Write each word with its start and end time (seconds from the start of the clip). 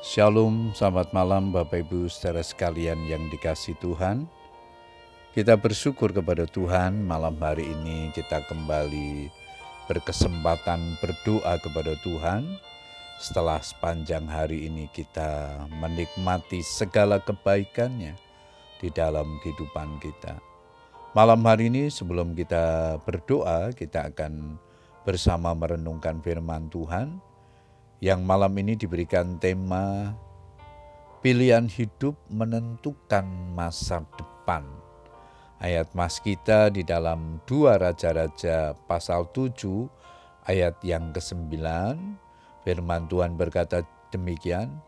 Shalom, 0.00 0.72
selamat 0.72 1.12
malam 1.12 1.52
Bapak 1.52 1.84
Ibu 1.84 2.08
saudara 2.08 2.40
sekalian 2.40 3.04
yang 3.04 3.28
dikasih 3.28 3.76
Tuhan. 3.84 4.24
Kita 5.36 5.60
bersyukur 5.60 6.08
kepada 6.16 6.48
Tuhan 6.48 7.04
malam 7.04 7.36
hari 7.36 7.68
ini 7.68 8.08
kita 8.16 8.40
kembali 8.48 9.28
berkesempatan 9.92 10.96
berdoa 11.04 11.60
kepada 11.60 11.92
Tuhan. 12.00 12.48
Setelah 13.20 13.60
sepanjang 13.60 14.24
hari 14.24 14.72
ini 14.72 14.88
kita 14.88 15.68
menikmati 15.68 16.64
segala 16.64 17.20
kebaikannya 17.20 18.16
di 18.80 18.88
dalam 18.88 19.36
kehidupan 19.44 20.00
kita. 20.00 20.40
Malam 21.12 21.44
hari 21.44 21.68
ini 21.68 21.92
sebelum 21.92 22.32
kita 22.32 22.96
berdoa, 23.04 23.76
kita 23.76 24.08
akan 24.16 24.56
bersama 25.04 25.52
merenungkan 25.52 26.24
firman 26.24 26.72
Tuhan 26.72 27.20
yang 28.00 28.24
malam 28.24 28.56
ini 28.56 28.80
diberikan 28.80 29.36
tema 29.36 30.16
pilihan 31.20 31.68
hidup 31.68 32.16
menentukan 32.32 33.28
masa 33.52 34.00
depan. 34.16 34.64
Ayat 35.60 35.92
mas 35.92 36.16
kita 36.16 36.72
di 36.72 36.80
dalam 36.80 37.44
dua 37.44 37.76
Raja-Raja 37.76 38.72
pasal 38.88 39.28
7 39.28 39.52
ayat 40.48 40.80
yang 40.80 41.12
ke-9 41.12 41.60
firman 42.64 43.04
Tuhan 43.12 43.36
berkata 43.36 43.84
demikian, 44.08 44.80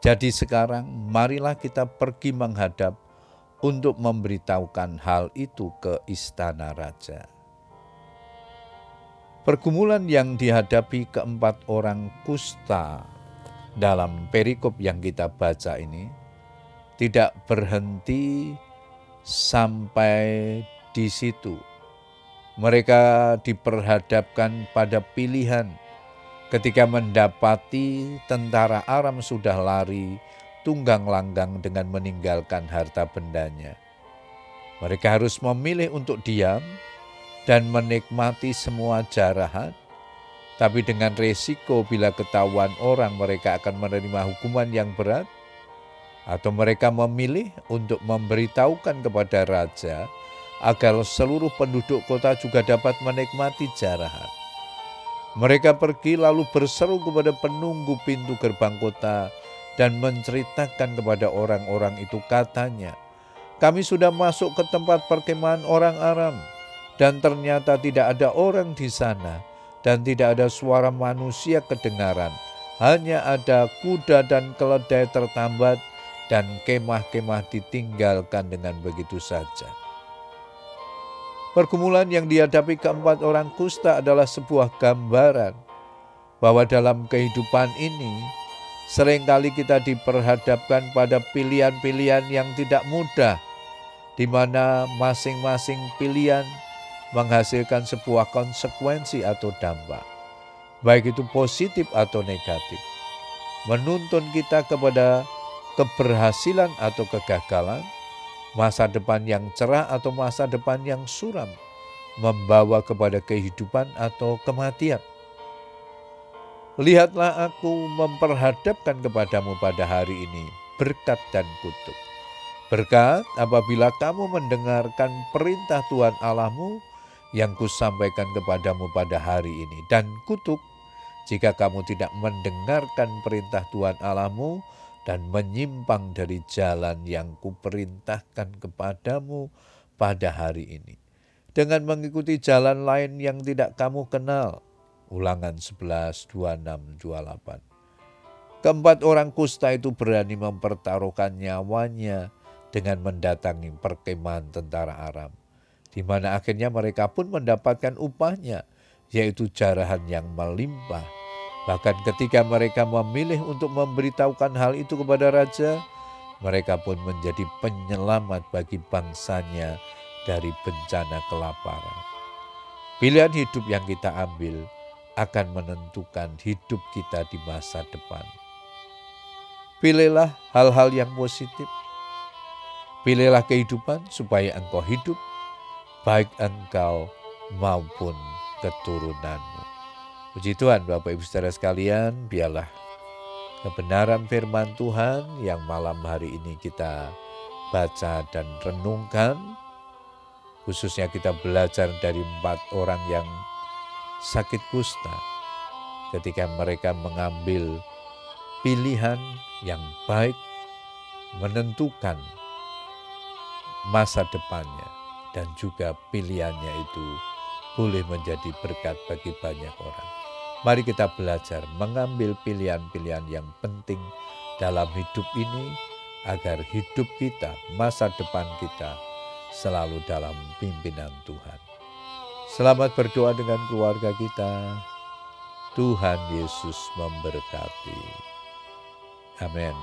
jadi 0.00 0.32
sekarang 0.32 0.88
marilah 1.12 1.52
kita 1.60 1.84
pergi 1.84 2.32
menghadap 2.32 2.96
untuk 3.60 4.00
memberitahukan 4.00 4.96
hal 5.04 5.28
itu 5.36 5.68
ke 5.84 6.00
istana 6.08 6.72
raja. 6.72 7.33
Pergumulan 9.44 10.08
yang 10.08 10.40
dihadapi 10.40 11.04
keempat 11.12 11.68
orang 11.68 12.08
kusta 12.24 13.04
dalam 13.76 14.24
perikop 14.32 14.72
yang 14.80 15.04
kita 15.04 15.28
baca 15.28 15.76
ini 15.76 16.08
tidak 16.96 17.36
berhenti 17.44 18.56
sampai 19.20 20.64
di 20.96 21.12
situ. 21.12 21.60
Mereka 22.56 23.36
diperhadapkan 23.44 24.64
pada 24.72 25.04
pilihan 25.04 25.68
ketika 26.48 26.88
mendapati 26.88 28.16
tentara 28.24 28.80
Aram 28.88 29.20
sudah 29.20 29.60
lari 29.60 30.16
tunggang 30.64 31.04
langgang 31.04 31.60
dengan 31.60 31.92
meninggalkan 31.92 32.64
harta 32.64 33.04
bendanya. 33.12 33.76
Mereka 34.80 35.20
harus 35.20 35.36
memilih 35.44 35.92
untuk 35.92 36.24
diam 36.24 36.64
dan 37.44 37.68
menikmati 37.68 38.56
semua 38.56 39.04
jarahan, 39.12 39.72
tapi 40.56 40.80
dengan 40.80 41.12
resiko 41.12 41.84
bila 41.84 42.08
ketahuan 42.14 42.72
orang 42.80 43.16
mereka 43.20 43.60
akan 43.60 43.76
menerima 43.80 44.20
hukuman 44.32 44.68
yang 44.72 44.92
berat, 44.96 45.28
atau 46.24 46.48
mereka 46.48 46.88
memilih 46.88 47.52
untuk 47.68 48.00
memberitahukan 48.00 49.04
kepada 49.04 49.44
raja 49.44 50.08
agar 50.64 50.96
seluruh 51.04 51.52
penduduk 51.60 52.00
kota 52.08 52.32
juga 52.40 52.64
dapat 52.64 52.96
menikmati 53.04 53.68
jarahan. 53.76 54.30
Mereka 55.36 55.76
pergi 55.76 56.16
lalu 56.16 56.48
berseru 56.48 56.96
kepada 57.02 57.34
penunggu 57.36 58.00
pintu 58.08 58.38
gerbang 58.40 58.78
kota 58.80 59.28
dan 59.76 59.98
menceritakan 60.00 60.96
kepada 60.96 61.26
orang-orang 61.28 61.98
itu 62.00 62.22
katanya, 62.30 62.94
kami 63.58 63.82
sudah 63.82 64.14
masuk 64.14 64.54
ke 64.54 64.62
tempat 64.70 65.04
perkemahan 65.10 65.66
orang 65.66 65.98
Aram 65.98 66.53
dan 67.00 67.18
ternyata 67.18 67.74
tidak 67.78 68.14
ada 68.14 68.30
orang 68.30 68.74
di 68.74 68.86
sana 68.86 69.42
dan 69.82 70.00
tidak 70.06 70.38
ada 70.38 70.46
suara 70.46 70.88
manusia 70.88 71.60
kedengaran. 71.60 72.32
Hanya 72.82 73.22
ada 73.22 73.70
kuda 73.84 74.26
dan 74.26 74.50
keledai 74.58 75.06
tertambat 75.14 75.78
dan 76.26 76.42
kemah-kemah 76.66 77.46
ditinggalkan 77.52 78.50
dengan 78.50 78.74
begitu 78.82 79.22
saja. 79.22 79.68
Pergumulan 81.54 82.10
yang 82.10 82.26
dihadapi 82.26 82.74
keempat 82.74 83.22
orang 83.22 83.46
kusta 83.54 84.02
adalah 84.02 84.26
sebuah 84.26 84.74
gambaran 84.82 85.54
bahwa 86.42 86.66
dalam 86.66 87.06
kehidupan 87.06 87.70
ini 87.78 88.26
sering 88.90 89.22
kali 89.22 89.54
kita 89.54 89.78
diperhadapkan 89.78 90.90
pada 90.90 91.22
pilihan-pilihan 91.30 92.26
yang 92.26 92.50
tidak 92.58 92.82
mudah, 92.90 93.38
di 94.18 94.26
mana 94.26 94.90
masing-masing 94.98 95.78
pilihan 95.94 96.42
menghasilkan 97.14 97.86
sebuah 97.86 98.28
konsekuensi 98.34 99.22
atau 99.22 99.54
dampak, 99.62 100.02
baik 100.82 101.14
itu 101.14 101.22
positif 101.30 101.86
atau 101.94 102.20
negatif, 102.26 102.80
menuntun 103.70 104.26
kita 104.34 104.66
kepada 104.66 105.22
keberhasilan 105.78 106.70
atau 106.82 107.06
kegagalan, 107.06 107.82
masa 108.58 108.90
depan 108.90 109.22
yang 109.24 109.46
cerah 109.54 109.86
atau 109.86 110.10
masa 110.10 110.50
depan 110.50 110.82
yang 110.82 111.02
suram, 111.06 111.48
membawa 112.18 112.82
kepada 112.82 113.22
kehidupan 113.22 113.86
atau 113.94 114.38
kematian. 114.42 115.02
Lihatlah 116.74 117.46
aku 117.46 117.86
memperhadapkan 117.94 118.98
kepadamu 118.98 119.54
pada 119.62 119.86
hari 119.86 120.26
ini 120.26 120.50
berkat 120.74 121.22
dan 121.30 121.46
kutuk. 121.62 121.94
Berkat 122.66 123.22
apabila 123.38 123.94
kamu 124.02 124.26
mendengarkan 124.26 125.14
perintah 125.30 125.86
Tuhan 125.86 126.18
Allahmu 126.18 126.82
yang 127.34 127.58
kusampaikan 127.58 128.30
kepadamu 128.30 128.86
pada 128.94 129.18
hari 129.18 129.50
ini. 129.50 129.78
Dan 129.90 130.06
kutuk 130.24 130.62
jika 131.26 131.50
kamu 131.52 131.82
tidak 131.84 132.14
mendengarkan 132.22 133.10
perintah 133.26 133.66
Tuhan 133.74 133.98
Allahmu 133.98 134.62
dan 135.02 135.26
menyimpang 135.28 136.14
dari 136.14 136.40
jalan 136.46 137.02
yang 137.04 137.34
kuperintahkan 137.42 138.62
kepadamu 138.62 139.50
pada 139.98 140.30
hari 140.30 140.78
ini. 140.80 140.94
Dengan 141.50 141.84
mengikuti 141.84 142.38
jalan 142.38 142.86
lain 142.86 143.18
yang 143.18 143.42
tidak 143.42 143.74
kamu 143.74 144.06
kenal. 144.06 144.62
Ulangan 145.10 145.58
11, 145.58 146.30
26, 146.30 146.98
28. 147.02 148.64
Keempat 148.64 149.04
orang 149.04 149.28
kusta 149.28 149.76
itu 149.76 149.92
berani 149.92 150.40
mempertaruhkan 150.40 151.36
nyawanya 151.36 152.32
dengan 152.72 153.04
mendatangi 153.04 153.70
perkemahan 153.76 154.48
tentara 154.50 155.04
Aram 155.04 155.43
di 155.94 156.02
mana 156.02 156.34
akhirnya 156.34 156.74
mereka 156.74 157.06
pun 157.06 157.30
mendapatkan 157.30 157.94
upahnya, 157.94 158.66
yaitu 159.14 159.46
jarahan 159.46 160.02
yang 160.10 160.26
melimpah. 160.34 161.06
Bahkan 161.70 162.02
ketika 162.02 162.42
mereka 162.42 162.82
memilih 162.82 163.40
untuk 163.46 163.70
memberitahukan 163.70 164.52
hal 164.58 164.74
itu 164.74 164.98
kepada 164.98 165.30
raja, 165.30 165.78
mereka 166.42 166.76
pun 166.82 166.98
menjadi 167.06 167.46
penyelamat 167.62 168.42
bagi 168.50 168.76
bangsanya 168.90 169.78
dari 170.26 170.50
bencana 170.66 171.22
kelaparan. 171.30 172.00
Pilihan 172.98 173.32
hidup 173.32 173.64
yang 173.70 173.86
kita 173.86 174.10
ambil 174.12 174.66
akan 175.14 175.46
menentukan 175.54 176.34
hidup 176.42 176.82
kita 176.90 177.22
di 177.30 177.38
masa 177.46 177.86
depan. 177.94 178.26
Pilihlah 179.78 180.34
hal-hal 180.50 180.90
yang 180.90 181.10
positif. 181.14 181.68
Pilihlah 183.06 183.44
kehidupan 183.44 184.00
supaya 184.10 184.56
engkau 184.56 184.80
hidup 184.80 185.16
baik 186.04 186.28
engkau 186.36 187.08
maupun 187.56 188.12
keturunanmu. 188.60 189.62
Puji 190.36 190.52
Tuhan 190.52 190.84
Bapak 190.84 191.16
Ibu 191.16 191.24
saudara 191.24 191.48
sekalian, 191.48 192.28
biarlah 192.28 192.68
kebenaran 193.64 194.28
firman 194.28 194.76
Tuhan 194.76 195.24
yang 195.40 195.64
malam 195.64 195.96
hari 196.04 196.36
ini 196.36 196.60
kita 196.60 197.08
baca 197.72 198.20
dan 198.28 198.44
renungkan, 198.60 199.56
khususnya 200.68 201.08
kita 201.08 201.32
belajar 201.40 201.88
dari 202.04 202.20
empat 202.20 202.60
orang 202.76 203.00
yang 203.08 203.24
sakit 204.20 204.60
kusta 204.68 205.16
ketika 206.12 206.44
mereka 206.60 206.92
mengambil 206.92 207.80
pilihan 208.60 209.20
yang 209.64 209.80
baik 210.04 210.36
menentukan 211.40 212.20
masa 213.88 214.28
depannya 214.28 215.03
dan 215.34 215.50
juga 215.58 215.92
pilihannya 216.14 216.72
itu 216.86 217.06
boleh 217.74 218.06
menjadi 218.06 218.54
berkat 218.62 218.94
bagi 219.10 219.34
banyak 219.42 219.74
orang. 219.82 220.10
Mari 220.64 220.80
kita 220.86 221.10
belajar 221.18 221.60
mengambil 221.76 222.32
pilihan-pilihan 222.46 223.26
yang 223.28 223.44
penting 223.60 224.00
dalam 224.56 224.88
hidup 224.94 225.26
ini 225.36 225.74
agar 226.24 226.62
hidup 226.72 227.04
kita, 227.20 227.52
masa 227.76 228.08
depan 228.16 228.48
kita 228.62 228.96
selalu 229.52 230.00
dalam 230.08 230.32
pimpinan 230.56 231.12
Tuhan. 231.28 231.60
Selamat 232.54 232.96
berdoa 232.96 233.36
dengan 233.36 233.60
keluarga 233.68 234.14
kita. 234.16 234.52
Tuhan 235.74 236.20
Yesus 236.32 236.78
memberkati. 236.96 238.00
Amin. 239.42 239.74